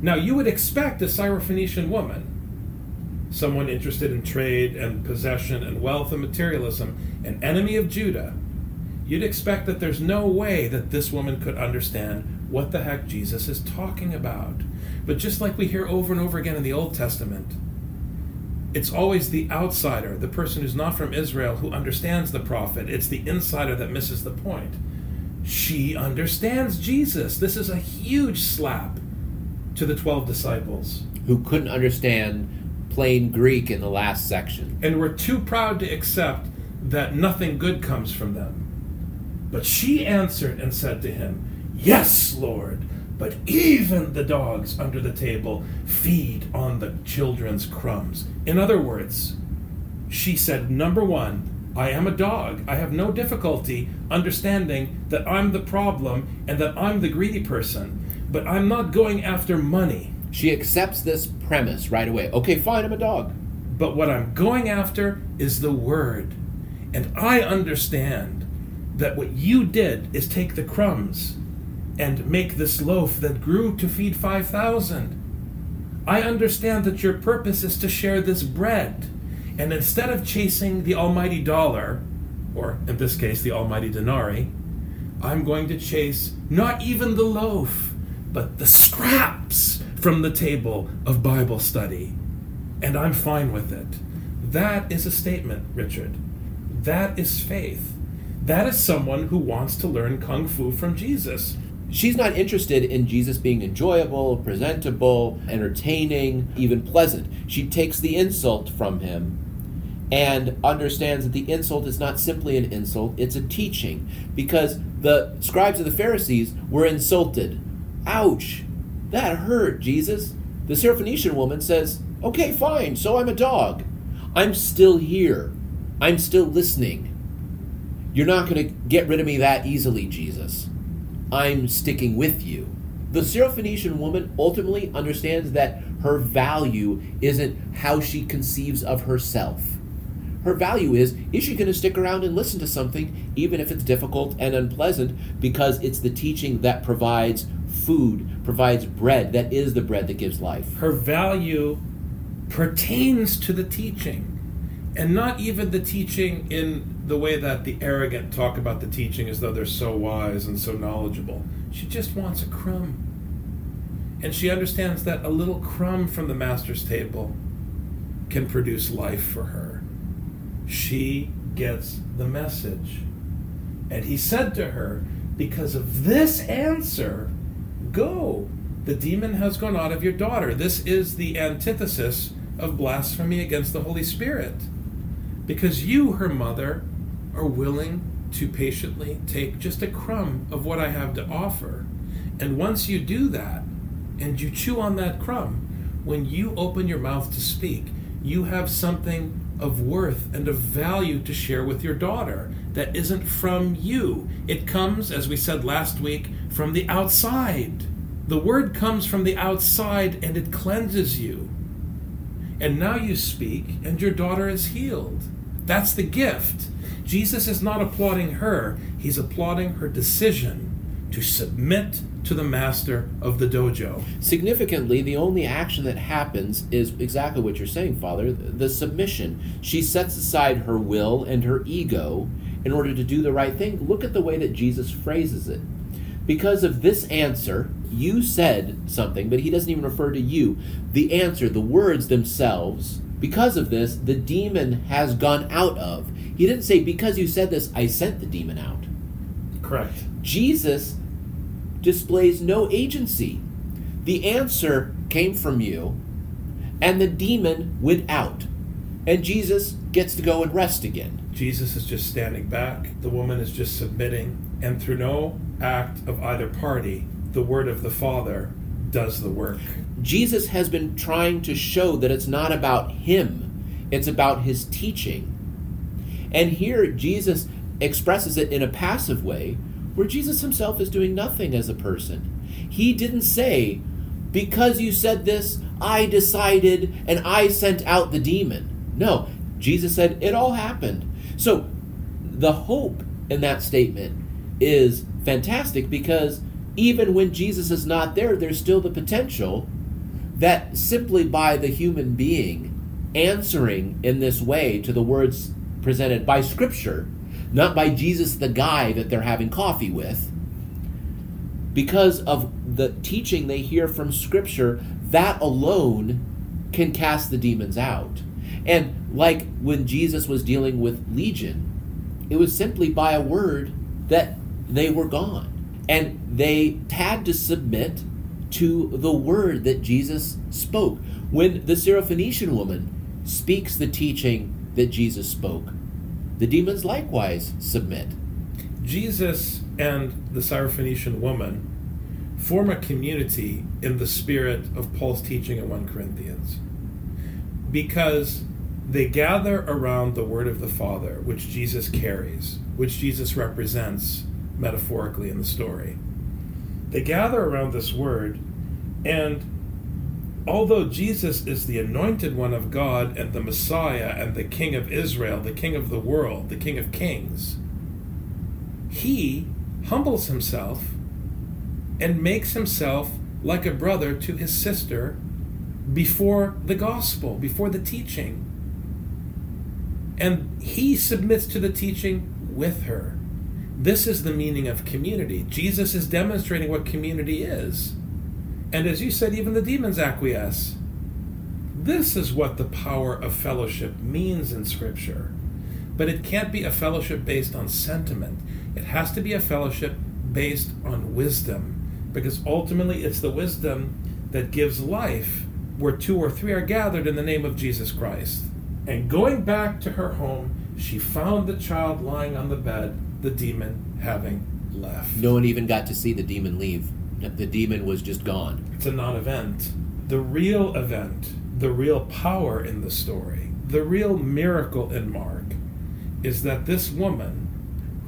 Now, 0.00 0.14
you 0.14 0.34
would 0.34 0.46
expect 0.46 1.02
a 1.02 1.04
Syrophoenician 1.04 1.88
woman, 1.88 3.28
someone 3.30 3.68
interested 3.68 4.10
in 4.10 4.22
trade 4.22 4.74
and 4.74 5.04
possession 5.04 5.62
and 5.62 5.82
wealth 5.82 6.12
and 6.12 6.22
materialism, 6.22 6.98
an 7.24 7.44
enemy 7.44 7.76
of 7.76 7.90
Judah, 7.90 8.32
you'd 9.06 9.22
expect 9.22 9.66
that 9.66 9.80
there's 9.80 10.00
no 10.00 10.26
way 10.26 10.66
that 10.68 10.90
this 10.90 11.12
woman 11.12 11.42
could 11.42 11.58
understand 11.58 12.48
what 12.48 12.72
the 12.72 12.84
heck 12.84 13.06
Jesus 13.06 13.48
is 13.48 13.60
talking 13.60 14.14
about. 14.14 14.62
But 15.04 15.18
just 15.18 15.42
like 15.42 15.58
we 15.58 15.66
hear 15.66 15.86
over 15.86 16.10
and 16.10 16.22
over 16.22 16.38
again 16.38 16.56
in 16.56 16.62
the 16.62 16.72
Old 16.72 16.94
Testament, 16.94 17.52
it's 18.78 18.92
always 18.92 19.30
the 19.30 19.50
outsider, 19.50 20.16
the 20.16 20.28
person 20.28 20.62
who's 20.62 20.76
not 20.76 20.96
from 20.96 21.12
Israel, 21.12 21.56
who 21.56 21.72
understands 21.72 22.30
the 22.30 22.38
prophet. 22.38 22.88
It's 22.88 23.08
the 23.08 23.28
insider 23.28 23.74
that 23.74 23.90
misses 23.90 24.22
the 24.22 24.30
point. 24.30 24.72
She 25.44 25.96
understands 25.96 26.78
Jesus. 26.78 27.38
This 27.38 27.56
is 27.56 27.68
a 27.68 27.76
huge 27.76 28.40
slap 28.40 29.00
to 29.74 29.84
the 29.84 29.96
12 29.96 30.28
disciples. 30.28 31.02
Who 31.26 31.42
couldn't 31.42 31.66
understand 31.66 32.88
plain 32.90 33.32
Greek 33.32 33.68
in 33.68 33.80
the 33.80 33.90
last 33.90 34.28
section. 34.28 34.78
And 34.80 35.00
were 35.00 35.08
too 35.08 35.40
proud 35.40 35.80
to 35.80 35.92
accept 35.92 36.46
that 36.80 37.16
nothing 37.16 37.58
good 37.58 37.82
comes 37.82 38.12
from 38.12 38.34
them. 38.34 39.48
But 39.50 39.66
she 39.66 40.06
answered 40.06 40.60
and 40.60 40.72
said 40.72 41.02
to 41.02 41.10
him, 41.10 41.74
Yes, 41.76 42.36
Lord 42.36 42.80
but 43.18 43.34
even 43.46 44.12
the 44.12 44.24
dogs 44.24 44.78
under 44.78 45.00
the 45.00 45.12
table 45.12 45.64
feed 45.84 46.46
on 46.54 46.78
the 46.78 46.94
children's 47.04 47.66
crumbs. 47.66 48.26
In 48.46 48.58
other 48.58 48.80
words, 48.80 49.34
she 50.08 50.36
said, 50.36 50.70
number 50.70 51.04
one, 51.04 51.72
I 51.76 51.90
am 51.90 52.06
a 52.06 52.12
dog. 52.12 52.62
I 52.66 52.76
have 52.76 52.92
no 52.92 53.12
difficulty 53.12 53.88
understanding 54.10 55.04
that 55.10 55.28
I'm 55.28 55.52
the 55.52 55.60
problem 55.60 56.44
and 56.48 56.58
that 56.58 56.76
I'm 56.78 57.00
the 57.00 57.08
greedy 57.08 57.40
person, 57.40 58.26
but 58.30 58.46
I'm 58.46 58.68
not 58.68 58.92
going 58.92 59.24
after 59.24 59.58
money. 59.58 60.12
She 60.30 60.52
accepts 60.52 61.02
this 61.02 61.26
premise 61.26 61.90
right 61.90 62.08
away. 62.08 62.30
Okay, 62.30 62.58
fine, 62.58 62.84
I'm 62.84 62.92
a 62.92 62.98
dog. 62.98 63.32
But 63.78 63.96
what 63.96 64.10
I'm 64.10 64.34
going 64.34 64.68
after 64.68 65.20
is 65.38 65.60
the 65.60 65.72
word. 65.72 66.34
And 66.92 67.16
I 67.16 67.40
understand 67.40 68.44
that 68.96 69.16
what 69.16 69.32
you 69.32 69.64
did 69.64 70.14
is 70.14 70.26
take 70.26 70.54
the 70.54 70.64
crumbs 70.64 71.36
and 71.98 72.26
make 72.26 72.54
this 72.54 72.80
loaf 72.80 73.20
that 73.20 73.40
grew 73.40 73.76
to 73.76 73.88
feed 73.88 74.16
5,000. 74.16 76.04
I 76.06 76.22
understand 76.22 76.84
that 76.84 77.02
your 77.02 77.14
purpose 77.14 77.62
is 77.62 77.76
to 77.78 77.88
share 77.88 78.20
this 78.20 78.42
bread. 78.42 79.08
And 79.58 79.72
instead 79.72 80.08
of 80.08 80.24
chasing 80.24 80.84
the 80.84 80.94
almighty 80.94 81.42
dollar, 81.42 82.00
or 82.54 82.78
in 82.86 82.96
this 82.96 83.16
case, 83.16 83.42
the 83.42 83.52
almighty 83.52 83.90
denarii, 83.90 84.48
I'm 85.20 85.44
going 85.44 85.66
to 85.68 85.78
chase 85.78 86.32
not 86.48 86.80
even 86.82 87.16
the 87.16 87.24
loaf, 87.24 87.92
but 88.32 88.58
the 88.58 88.66
scraps 88.66 89.82
from 90.00 90.22
the 90.22 90.30
table 90.30 90.88
of 91.04 91.22
Bible 91.22 91.58
study. 91.58 92.12
And 92.80 92.96
I'm 92.96 93.12
fine 93.12 93.52
with 93.52 93.72
it. 93.72 93.98
That 94.52 94.90
is 94.92 95.04
a 95.04 95.10
statement, 95.10 95.66
Richard. 95.74 96.14
That 96.84 97.18
is 97.18 97.40
faith. 97.40 97.92
That 98.40 98.66
is 98.66 98.82
someone 98.82 99.28
who 99.28 99.38
wants 99.38 99.74
to 99.76 99.88
learn 99.88 100.22
Kung 100.22 100.46
Fu 100.46 100.70
from 100.70 100.96
Jesus 100.96 101.56
she's 101.90 102.16
not 102.16 102.36
interested 102.36 102.84
in 102.84 103.06
Jesus 103.06 103.38
being 103.38 103.62
enjoyable, 103.62 104.36
presentable, 104.36 105.40
entertaining, 105.48 106.52
even 106.56 106.82
pleasant. 106.82 107.50
She 107.50 107.66
takes 107.66 108.00
the 108.00 108.16
insult 108.16 108.70
from 108.70 109.00
him 109.00 109.38
and 110.10 110.56
understands 110.64 111.24
that 111.24 111.32
the 111.32 111.50
insult 111.50 111.86
is 111.86 112.00
not 112.00 112.18
simply 112.18 112.56
an 112.56 112.72
insult, 112.72 113.14
it's 113.18 113.36
a 113.36 113.42
teaching. 113.42 114.08
Because 114.34 114.78
the 115.00 115.36
scribes 115.40 115.78
of 115.78 115.84
the 115.84 115.92
Pharisees 115.92 116.54
were 116.70 116.86
insulted. 116.86 117.60
Ouch! 118.06 118.62
That 119.10 119.38
hurt, 119.38 119.80
Jesus. 119.80 120.34
The 120.66 120.74
Syrophoenician 120.74 121.34
woman 121.34 121.60
says, 121.60 122.00
Okay, 122.22 122.52
fine, 122.52 122.96
so 122.96 123.18
I'm 123.18 123.28
a 123.28 123.34
dog. 123.34 123.84
I'm 124.34 124.54
still 124.54 124.98
here. 124.98 125.52
I'm 126.00 126.18
still 126.18 126.44
listening. 126.44 127.14
You're 128.12 128.26
not 128.26 128.48
going 128.48 128.68
to 128.68 128.74
get 128.88 129.08
rid 129.08 129.20
of 129.20 129.26
me 129.26 129.36
that 129.38 129.66
easily, 129.66 130.06
Jesus. 130.06 130.68
I'm 131.32 131.68
sticking 131.68 132.16
with 132.16 132.42
you. 132.42 132.74
The 133.12 133.20
Syrophoenician 133.20 133.96
woman 133.96 134.32
ultimately 134.38 134.90
understands 134.94 135.52
that 135.52 135.82
her 136.02 136.18
value 136.18 137.02
isn't 137.20 137.76
how 137.76 138.00
she 138.00 138.24
conceives 138.24 138.84
of 138.84 139.02
herself. 139.02 139.62
Her 140.44 140.54
value 140.54 140.94
is 140.94 141.16
is 141.32 141.44
she 141.44 141.56
going 141.56 141.66
to 141.66 141.74
stick 141.74 141.98
around 141.98 142.24
and 142.24 142.34
listen 142.34 142.60
to 142.60 142.66
something, 142.66 143.32
even 143.34 143.60
if 143.60 143.70
it's 143.70 143.82
difficult 143.82 144.36
and 144.38 144.54
unpleasant, 144.54 145.40
because 145.40 145.82
it's 145.82 145.98
the 145.98 146.10
teaching 146.10 146.60
that 146.60 146.82
provides 146.82 147.46
food, 147.68 148.28
provides 148.44 148.84
bread, 148.84 149.32
that 149.32 149.52
is 149.52 149.74
the 149.74 149.80
bread 149.80 150.06
that 150.06 150.18
gives 150.18 150.40
life. 150.40 150.76
Her 150.76 150.92
value 150.92 151.78
pertains 152.48 153.38
to 153.40 153.52
the 153.52 153.64
teaching, 153.64 154.92
and 154.96 155.14
not 155.14 155.40
even 155.40 155.70
the 155.70 155.80
teaching 155.80 156.50
in 156.50 156.97
the 157.08 157.18
way 157.18 157.36
that 157.36 157.64
the 157.64 157.78
arrogant 157.80 158.32
talk 158.32 158.58
about 158.58 158.80
the 158.80 158.86
teaching 158.86 159.28
as 159.28 159.40
though 159.40 159.52
they're 159.52 159.66
so 159.66 159.96
wise 159.96 160.46
and 160.46 160.58
so 160.58 160.72
knowledgeable. 160.72 161.42
She 161.72 161.86
just 161.86 162.14
wants 162.14 162.42
a 162.42 162.46
crumb. 162.46 163.04
And 164.22 164.34
she 164.34 164.50
understands 164.50 165.04
that 165.04 165.24
a 165.24 165.28
little 165.28 165.60
crumb 165.60 166.08
from 166.08 166.28
the 166.28 166.34
master's 166.34 166.84
table 166.84 167.34
can 168.30 168.48
produce 168.48 168.90
life 168.90 169.22
for 169.22 169.44
her. 169.44 169.82
She 170.68 171.30
gets 171.54 171.98
the 172.16 172.26
message. 172.26 172.98
And 173.90 174.04
he 174.04 174.16
said 174.16 174.54
to 174.56 174.72
her, 174.72 175.02
Because 175.36 175.74
of 175.74 176.04
this 176.04 176.40
answer, 176.40 177.30
go. 177.92 178.48
The 178.84 178.94
demon 178.94 179.34
has 179.34 179.56
gone 179.56 179.76
out 179.76 179.92
of 179.92 180.02
your 180.02 180.12
daughter. 180.12 180.54
This 180.54 180.84
is 180.84 181.16
the 181.16 181.38
antithesis 181.38 182.32
of 182.58 182.76
blasphemy 182.76 183.40
against 183.40 183.72
the 183.72 183.82
Holy 183.82 184.02
Spirit. 184.02 184.54
Because 185.46 185.86
you, 185.86 186.12
her 186.12 186.28
mother, 186.28 186.82
are 187.38 187.46
willing 187.46 188.02
to 188.32 188.48
patiently 188.48 189.18
take 189.26 189.58
just 189.58 189.80
a 189.82 189.86
crumb 189.86 190.46
of 190.50 190.66
what 190.66 190.78
I 190.78 190.88
have 190.88 191.14
to 191.14 191.26
offer. 191.28 191.86
And 192.40 192.58
once 192.58 192.88
you 192.88 192.98
do 192.98 193.28
that, 193.28 193.62
and 194.20 194.40
you 194.40 194.50
chew 194.50 194.80
on 194.80 194.96
that 194.96 195.20
crumb, 195.20 196.00
when 196.04 196.26
you 196.26 196.54
open 196.56 196.88
your 196.88 196.98
mouth 196.98 197.32
to 197.34 197.40
speak, 197.40 197.86
you 198.22 198.44
have 198.44 198.68
something 198.68 199.40
of 199.60 199.80
worth 199.80 200.32
and 200.34 200.48
of 200.48 200.56
value 200.56 201.20
to 201.20 201.32
share 201.32 201.64
with 201.64 201.82
your 201.82 201.94
daughter 201.94 202.52
that 202.72 202.94
isn't 202.94 203.22
from 203.22 203.76
you. 203.78 204.28
It 204.46 204.66
comes, 204.66 205.10
as 205.10 205.28
we 205.28 205.36
said 205.36 205.64
last 205.64 206.00
week, 206.00 206.28
from 206.50 206.72
the 206.72 206.88
outside. 206.88 207.84
The 208.28 208.38
word 208.38 208.74
comes 208.74 209.06
from 209.06 209.24
the 209.24 209.36
outside 209.36 210.22
and 210.22 210.36
it 210.36 210.52
cleanses 210.52 211.20
you. 211.20 211.48
And 212.60 212.78
now 212.78 212.96
you 212.96 213.14
speak, 213.14 213.66
and 213.84 214.02
your 214.02 214.10
daughter 214.10 214.48
is 214.48 214.66
healed. 214.66 215.22
That's 215.64 215.92
the 215.92 216.02
gift. 216.02 216.66
Jesus 217.08 217.48
is 217.48 217.62
not 217.62 217.80
applauding 217.80 218.32
her, 218.32 218.78
he's 218.98 219.16
applauding 219.16 219.76
her 219.76 219.88
decision 219.88 221.08
to 221.10 221.22
submit 221.22 222.02
to 222.24 222.34
the 222.34 222.44
master 222.44 223.08
of 223.22 223.38
the 223.38 223.48
dojo. 223.48 224.04
Significantly, 224.22 225.00
the 225.00 225.16
only 225.16 225.46
action 225.46 225.84
that 225.84 225.96
happens 225.96 226.64
is 226.70 226.92
exactly 227.00 227.40
what 227.40 227.56
you're 227.56 227.66
saying, 227.66 227.98
Father 227.98 228.30
the 228.30 228.68
submission. 228.68 229.58
She 229.62 229.80
sets 229.80 230.18
aside 230.18 230.58
her 230.58 230.76
will 230.76 231.24
and 231.24 231.44
her 231.44 231.62
ego 231.64 232.28
in 232.62 232.72
order 232.72 232.94
to 232.94 233.02
do 233.02 233.22
the 233.22 233.32
right 233.32 233.54
thing, 233.54 233.88
look 233.88 234.04
at 234.04 234.12
the 234.12 234.20
way 234.20 234.36
that 234.36 234.52
Jesus 234.52 234.90
phrases 234.90 235.48
it. 235.48 235.60
Because 236.26 236.62
of 236.62 236.82
this 236.82 237.06
answer, 237.06 237.70
you 237.90 238.22
said 238.22 238.90
something, 238.90 239.30
but 239.30 239.40
he 239.40 239.48
doesn't 239.48 239.70
even 239.70 239.82
refer 239.82 240.12
to 240.12 240.20
you. 240.20 240.58
The 240.92 241.22
answer, 241.22 241.48
the 241.48 241.58
words 241.58 242.08
themselves, 242.08 242.98
because 243.18 243.56
of 243.56 243.70
this, 243.70 243.96
the 243.96 244.14
demon 244.14 244.84
has 244.84 245.14
gone 245.14 245.48
out 245.50 245.78
of. 245.78 246.10
He 246.38 246.46
didn't 246.46 246.62
say, 246.62 246.80
Because 246.80 247.18
you 247.18 247.26
said 247.26 247.50
this, 247.50 247.70
I 247.74 247.88
sent 247.88 248.20
the 248.20 248.26
demon 248.26 248.58
out. 248.58 248.84
Correct. 249.60 250.04
Jesus 250.22 250.94
displays 251.80 252.40
no 252.40 252.70
agency. 252.70 253.40
The 254.04 254.30
answer 254.30 254.94
came 255.10 255.34
from 255.34 255.60
you, 255.60 256.00
and 256.80 257.00
the 257.00 257.08
demon 257.08 257.78
went 257.82 258.08
out. 258.08 258.44
And 259.06 259.24
Jesus 259.24 259.72
gets 259.90 260.14
to 260.14 260.22
go 260.22 260.42
and 260.42 260.54
rest 260.54 260.84
again. 260.84 261.28
Jesus 261.32 261.76
is 261.76 261.86
just 261.86 262.08
standing 262.08 262.46
back, 262.46 262.88
the 263.00 263.08
woman 263.08 263.40
is 263.40 263.52
just 263.52 263.76
submitting, 263.76 264.58
and 264.62 264.82
through 264.82 264.98
no 264.98 265.38
act 265.60 265.98
of 266.06 266.22
either 266.22 266.48
party, 266.48 267.06
the 267.32 267.42
word 267.42 267.68
of 267.68 267.82
the 267.82 267.90
Father 267.90 268.50
does 268.90 269.22
the 269.22 269.30
work. 269.30 269.58
Jesus 270.02 270.48
has 270.48 270.68
been 270.68 270.94
trying 270.94 271.42
to 271.42 271.54
show 271.54 271.96
that 271.96 272.10
it's 272.10 272.26
not 272.26 272.52
about 272.52 272.92
him, 272.92 273.88
it's 273.90 274.06
about 274.06 274.42
his 274.42 274.64
teaching. 274.66 275.37
And 276.32 276.52
here 276.52 276.86
Jesus 276.88 277.48
expresses 277.80 278.36
it 278.36 278.52
in 278.52 278.62
a 278.62 278.68
passive 278.68 279.24
way 279.24 279.54
where 279.94 280.06
Jesus 280.06 280.40
himself 280.40 280.80
is 280.80 280.90
doing 280.90 281.14
nothing 281.14 281.54
as 281.54 281.68
a 281.68 281.74
person. 281.74 282.38
He 282.68 282.92
didn't 282.92 283.22
say, 283.22 283.80
Because 284.30 284.80
you 284.80 284.92
said 284.92 285.24
this, 285.24 285.58
I 285.80 286.06
decided 286.06 286.94
and 287.06 287.20
I 287.26 287.48
sent 287.48 287.86
out 287.86 288.12
the 288.12 288.20
demon. 288.20 288.92
No, 288.96 289.28
Jesus 289.58 289.94
said, 289.94 290.22
It 290.22 290.34
all 290.34 290.52
happened. 290.52 291.10
So 291.36 291.68
the 292.22 292.52
hope 292.52 293.02
in 293.30 293.40
that 293.40 293.62
statement 293.62 294.24
is 294.60 295.04
fantastic 295.24 295.90
because 295.90 296.40
even 296.76 297.14
when 297.14 297.32
Jesus 297.32 297.70
is 297.70 297.86
not 297.86 298.14
there, 298.14 298.36
there's 298.36 298.58
still 298.58 298.80
the 298.80 298.90
potential 298.90 299.68
that 300.36 300.76
simply 300.76 301.24
by 301.24 301.56
the 301.56 301.66
human 301.66 302.14
being 302.14 302.74
answering 303.14 303.98
in 304.02 304.20
this 304.20 304.40
way 304.40 304.80
to 304.82 304.92
the 304.92 305.02
words 305.02 305.50
presented 305.88 306.26
by 306.26 306.42
Scripture, 306.42 307.08
not 307.50 307.74
by 307.74 307.88
Jesus 307.88 308.34
the 308.34 308.48
guy 308.50 308.92
that 308.92 309.08
they're 309.08 309.22
having 309.22 309.48
coffee 309.48 309.88
with, 309.88 310.30
because 311.72 312.20
of 312.24 312.76
the 312.76 312.90
teaching 313.02 313.46
they 313.46 313.62
hear 313.62 313.88
from 313.88 314.12
Scripture, 314.12 314.84
that 315.04 315.40
alone 315.40 316.20
can 316.74 316.92
cast 316.92 317.30
the 317.30 317.38
demons 317.38 317.78
out. 317.78 318.20
And 318.66 319.16
like 319.16 319.46
when 319.62 319.86
Jesus 319.86 320.28
was 320.28 320.44
dealing 320.44 320.78
with 320.78 321.06
Legion, 321.10 322.26
it 322.28 322.36
was 322.36 322.54
simply 322.54 322.90
by 322.90 323.12
a 323.12 323.22
word 323.22 323.72
that 324.10 324.34
they 324.68 324.90
were 324.90 325.08
gone. 325.08 325.50
And 325.88 326.20
they 326.30 326.80
had 326.90 327.24
to 327.24 327.32
submit 327.32 328.02
to 328.50 328.90
the 328.92 329.10
word 329.10 329.64
that 329.64 329.80
Jesus 329.80 330.36
spoke. 330.50 330.98
When 331.30 331.64
the 331.64 331.72
Syrophoenician 331.72 332.50
woman 332.50 333.22
speaks 333.24 333.74
the 333.74 333.86
teaching 333.86 334.54
that 334.74 334.88
Jesus 334.88 335.30
spoke, 335.30 335.72
the 336.38 336.46
demons 336.46 336.84
likewise 336.84 337.52
submit. 337.58 338.08
Jesus 338.82 339.60
and 339.78 340.28
the 340.32 340.40
Syrophoenician 340.40 341.20
woman 341.20 342.36
form 342.38 342.70
a 342.70 342.76
community 342.76 343.64
in 343.82 343.98
the 343.98 344.06
spirit 344.06 344.60
of 344.76 344.94
Paul's 344.94 345.20
teaching 345.20 345.58
in 345.58 345.68
1 345.68 345.88
Corinthians 345.88 346.56
because 347.70 348.42
they 348.88 349.06
gather 349.06 349.64
around 349.66 350.14
the 350.14 350.24
word 350.24 350.48
of 350.48 350.60
the 350.60 350.68
Father, 350.68 351.20
which 351.24 351.48
Jesus 351.48 351.90
carries, 351.90 352.58
which 352.76 352.98
Jesus 352.98 353.36
represents 353.36 354.24
metaphorically 354.56 355.28
in 355.28 355.38
the 355.38 355.44
story. 355.44 355.98
They 356.88 357.02
gather 357.02 357.44
around 357.44 357.72
this 357.72 357.92
word, 357.92 358.38
and 359.04 359.42
although 360.46 360.84
Jesus 360.84 361.46
is 361.46 361.66
the 361.66 361.78
anointed 361.78 362.36
one 362.36 362.54
of 362.54 362.70
God 362.70 363.16
and 363.16 363.32
the 363.32 363.40
Messiah 363.40 364.14
and 364.16 364.34
the 364.34 364.44
King 364.44 364.74
of 364.74 364.92
Israel, 364.92 365.40
the 365.40 365.52
King 365.52 365.76
of 365.76 365.90
the 365.90 365.98
world, 365.98 366.48
the 366.48 366.56
King 366.56 366.78
of 366.78 366.92
kings, 366.92 367.56
he 368.90 369.46
humbles 369.86 370.26
himself 370.26 370.84
and 372.00 372.22
makes 372.22 372.52
himself 372.52 373.10
like 373.42 373.66
a 373.66 373.72
brother 373.72 374.14
to 374.14 374.36
his 374.36 374.54
sister 374.54 375.16
before 375.92 376.54
the 376.64 376.74
gospel, 376.74 377.34
before 377.36 377.70
the 377.70 377.78
teaching. 377.78 378.44
And 380.18 380.60
he 380.62 380.96
submits 380.96 381.46
to 381.46 381.60
the 381.60 381.70
teaching 381.70 382.34
with 382.54 382.84
her. 382.84 383.16
This 383.76 384.06
is 384.06 384.24
the 384.24 384.32
meaning 384.32 384.66
of 384.66 384.84
community. 384.84 385.46
Jesus 385.48 385.94
is 385.94 386.08
demonstrating 386.08 386.68
what 386.68 386.84
community 386.84 387.44
is. 387.44 387.92
And 388.72 388.86
as 388.86 389.00
you 389.00 389.10
said, 389.10 389.34
even 389.34 389.54
the 389.54 389.62
demons 389.62 389.98
acquiesce. 389.98 390.74
This 391.74 392.16
is 392.16 392.32
what 392.32 392.58
the 392.58 392.64
power 392.64 393.14
of 393.14 393.34
fellowship 393.34 393.98
means 393.98 394.52
in 394.52 394.64
Scripture. 394.64 395.32
But 395.96 396.08
it 396.08 396.22
can't 396.22 396.52
be 396.52 396.64
a 396.64 396.70
fellowship 396.70 397.24
based 397.24 397.54
on 397.54 397.68
sentiment, 397.68 398.38
it 398.76 398.84
has 398.84 399.12
to 399.12 399.20
be 399.20 399.32
a 399.32 399.40
fellowship 399.40 399.94
based 400.32 400.70
on 400.84 401.14
wisdom. 401.14 402.10
Because 402.12 402.44
ultimately, 402.46 403.04
it's 403.04 403.20
the 403.20 403.30
wisdom 403.30 404.28
that 404.30 404.50
gives 404.50 404.80
life 404.80 405.44
where 405.78 405.96
two 405.96 406.18
or 406.18 406.30
three 406.30 406.52
are 406.52 406.60
gathered 406.60 407.06
in 407.06 407.16
the 407.16 407.22
name 407.22 407.44
of 407.44 407.56
Jesus 407.56 407.92
Christ. 407.92 408.42
And 408.86 409.08
going 409.08 409.42
back 409.42 409.80
to 409.82 409.92
her 409.92 410.14
home, 410.14 410.76
she 410.78 410.98
found 410.98 411.46
the 411.46 411.56
child 411.56 412.02
lying 412.02 412.36
on 412.36 412.48
the 412.48 412.56
bed, 412.56 412.98
the 413.22 413.30
demon 413.30 413.98
having 414.02 414.46
left. 414.72 415.16
No 415.16 415.34
one 415.34 415.44
even 415.44 415.66
got 415.66 415.86
to 415.86 415.94
see 415.94 416.12
the 416.12 416.22
demon 416.22 416.58
leave. 416.58 416.88
The 417.20 417.46
demon 417.46 417.84
was 417.84 418.02
just 418.02 418.24
gone. 418.24 418.64
It's 418.74 418.86
a 418.86 418.92
non 418.92 419.16
event. 419.16 419.72
The 420.08 420.20
real 420.20 420.74
event, 420.74 421.32
the 421.58 421.70
real 421.70 422.00
power 422.06 422.64
in 422.64 422.80
the 422.82 422.90
story, 422.90 423.50
the 423.66 423.82
real 423.82 424.16
miracle 424.16 424.92
in 424.92 425.12
Mark 425.12 425.44
is 426.22 426.42
that 426.42 426.66
this 426.66 426.90
woman, 426.90 427.48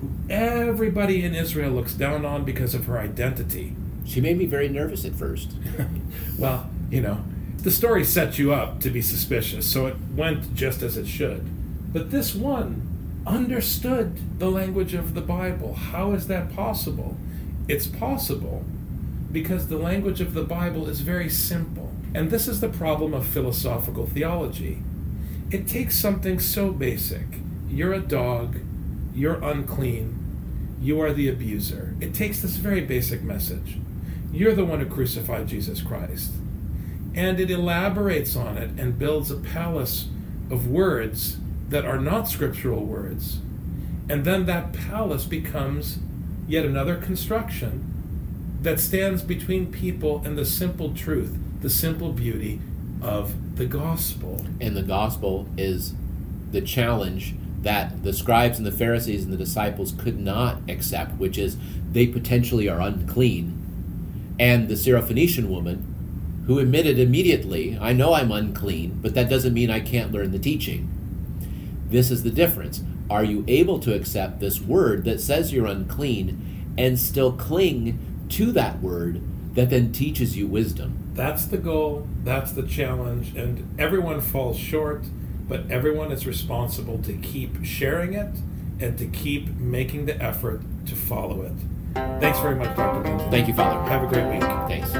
who 0.01 0.33
everybody 0.33 1.23
in 1.23 1.35
Israel 1.35 1.73
looks 1.73 1.95
down 1.95 2.25
on 2.25 2.45
because 2.45 2.75
of 2.75 2.87
her 2.87 2.99
identity, 2.99 3.75
She 4.07 4.21
made 4.21 4.39
me 4.39 4.47
very 4.47 4.69
nervous 4.69 5.05
at 5.05 5.15
first. 5.15 5.53
well, 6.39 6.69
you 6.91 7.01
know, 7.01 7.23
the 7.59 7.71
story 7.71 8.05
sets 8.05 8.39
you 8.39 8.53
up 8.53 8.81
to 8.81 8.91
be 8.91 9.03
suspicious, 9.03 9.67
so 9.71 9.87
it 9.87 9.97
went 10.17 10.55
just 10.55 10.83
as 10.83 10.97
it 10.97 11.07
should. 11.07 11.47
But 11.93 12.11
this 12.11 12.35
one 12.35 13.23
understood 13.27 14.39
the 14.39 14.51
language 14.51 14.95
of 14.95 15.15
the 15.15 15.21
Bible. 15.21 15.75
How 15.75 16.13
is 16.13 16.27
that 16.27 16.55
possible? 16.55 17.17
It's 17.69 17.87
possible 17.87 18.65
because 19.33 19.69
the 19.69 19.79
language 19.79 20.21
of 20.21 20.35
the 20.35 20.43
Bible 20.43 20.89
is 20.89 21.01
very 21.01 21.29
simple. 21.29 21.93
And 22.15 22.31
this 22.31 22.49
is 22.49 22.61
the 22.61 22.69
problem 22.69 23.15
of 23.15 23.27
philosophical 23.27 24.07
theology. 24.07 24.83
It 25.51 25.69
takes 25.69 25.97
something 25.97 26.41
so 26.41 26.73
basic. 26.73 27.27
You're 27.69 27.93
a 27.93 28.01
dog, 28.01 28.59
you're 29.15 29.43
unclean, 29.43 30.77
you 30.81 31.01
are 31.01 31.13
the 31.13 31.29
abuser. 31.29 31.95
It 32.01 32.15
takes 32.15 32.41
this 32.41 32.57
very 32.57 32.81
basic 32.81 33.23
message. 33.23 33.79
You're 34.33 34.55
the 34.55 34.65
one 34.65 34.81
who 34.81 34.87
crucified 34.87 35.49
Jesus 35.49 35.83
Christ. 35.83 36.33
And 37.15 37.41
it 37.41 37.51
elaborates 37.51 38.37
on 38.37 38.57
it 38.57 38.71
and 38.79 38.99
builds 38.99 39.31
a 39.31 39.37
palace 39.37 40.09
of 40.51 40.69
words 40.69 41.37
that 41.69 41.85
are 41.85 41.99
not 41.99 42.29
scriptural 42.29 42.85
words. 42.85 43.39
And 44.09 44.25
then 44.25 44.47
that 44.47 44.73
palace 44.73 45.25
becomes 45.25 45.99
yet 46.49 46.65
another 46.65 46.97
construction 46.97 47.90
that 48.63 48.79
stands 48.79 49.23
between 49.23 49.73
people 49.73 50.23
and 50.25 50.37
the 50.37 50.45
simple 50.45 50.93
truth, 50.95 51.37
the 51.61 51.71
simple 51.71 52.13
beauty 52.13 52.61
of 53.01 53.57
the 53.57 53.67
gospel. 53.67 54.45
And 54.61 54.77
the 54.77 54.83
gospel 54.83 55.49
is 55.57 55.95
the 56.53 56.61
challenge 56.61 57.35
that 57.63 58.03
the 58.03 58.13
scribes 58.13 58.59
and 58.59 58.67
the 58.67 58.73
Pharisees 58.73 59.25
and 59.25 59.33
the 59.33 59.37
disciples 59.37 59.93
could 59.93 60.19
not 60.19 60.59
accept, 60.69 61.13
which 61.17 61.39
is 61.39 61.57
they 61.91 62.07
potentially 62.07 62.69
are 62.69 62.81
unclean. 62.81 63.57
And 64.39 64.69
the 64.69 64.75
Syrophoenician 64.75 65.49
woman, 65.49 66.45
who 66.47 66.59
admitted 66.59 66.99
immediately, 66.99 67.79
I 67.81 67.93
know 67.93 68.15
I'm 68.15 68.33
unclean, 68.33 68.99
but 69.03 69.15
that 69.15 69.29
doesn't 69.29 69.55
mean 69.55 69.71
I 69.71 69.81
can't 69.81 70.13
learn 70.13 70.33
the 70.33 70.39
teaching. 70.39 70.89
This 71.89 72.11
is 72.11 72.23
the 72.23 72.31
difference. 72.31 72.83
Are 73.11 73.25
you 73.25 73.45
able 73.49 73.79
to 73.81 73.95
accept 73.95 74.41
this 74.41 74.61
word 74.61 75.05
that 75.05 75.21
says 75.21 75.53
you're 75.53 75.67
unclean 75.67 76.75
and 76.79 76.99
still 76.99 77.33
cling 77.33 77.99
to 78.31 78.53
that 78.53 78.81
word 78.81 79.21
that 79.55 79.71
then 79.71 79.93
teaches 79.93 80.37
you 80.37 80.47
wisdom? 80.47 81.11
That's 81.15 81.47
the 81.47 81.59
goal, 81.59 82.09
that's 82.25 82.53
the 82.53 82.63
challenge, 82.63 83.37
and 83.37 83.79
everyone 83.79 84.21
falls 84.21 84.59
short, 84.59 85.05
but 85.49 85.71
everyone 85.71 86.13
is 86.13 86.27
responsible 86.27 86.99
to 87.03 87.13
keep 87.15 87.65
sharing 87.65 88.15
it 88.15 88.35
and 88.81 88.97
to 88.99 89.07
keep 89.07 89.49
making 89.57 90.07
the 90.07 90.21
effort 90.23 90.63
to 90.87 90.95
follow 90.95 91.43
it. 91.43 91.53
Thanks 92.21 92.39
very 92.39 92.55
much, 92.55 92.75
Dr. 92.77 93.03
Benjamin. 93.03 93.31
Thank 93.31 93.49
you, 93.49 93.55
Father. 93.55 93.89
Have 93.91 94.05
a 94.05 94.07
great 94.07 94.27
week. 94.33 94.43
Thanks. 94.69 94.91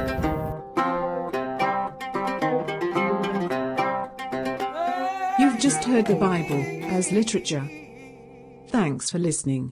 You've 5.39 5.59
just 5.59 5.83
heard 5.85 6.05
the 6.05 6.15
Bible 6.15 6.63
as 6.93 7.11
literature. 7.11 7.67
Thanks 8.67 9.09
for 9.09 9.19
listening. 9.19 9.71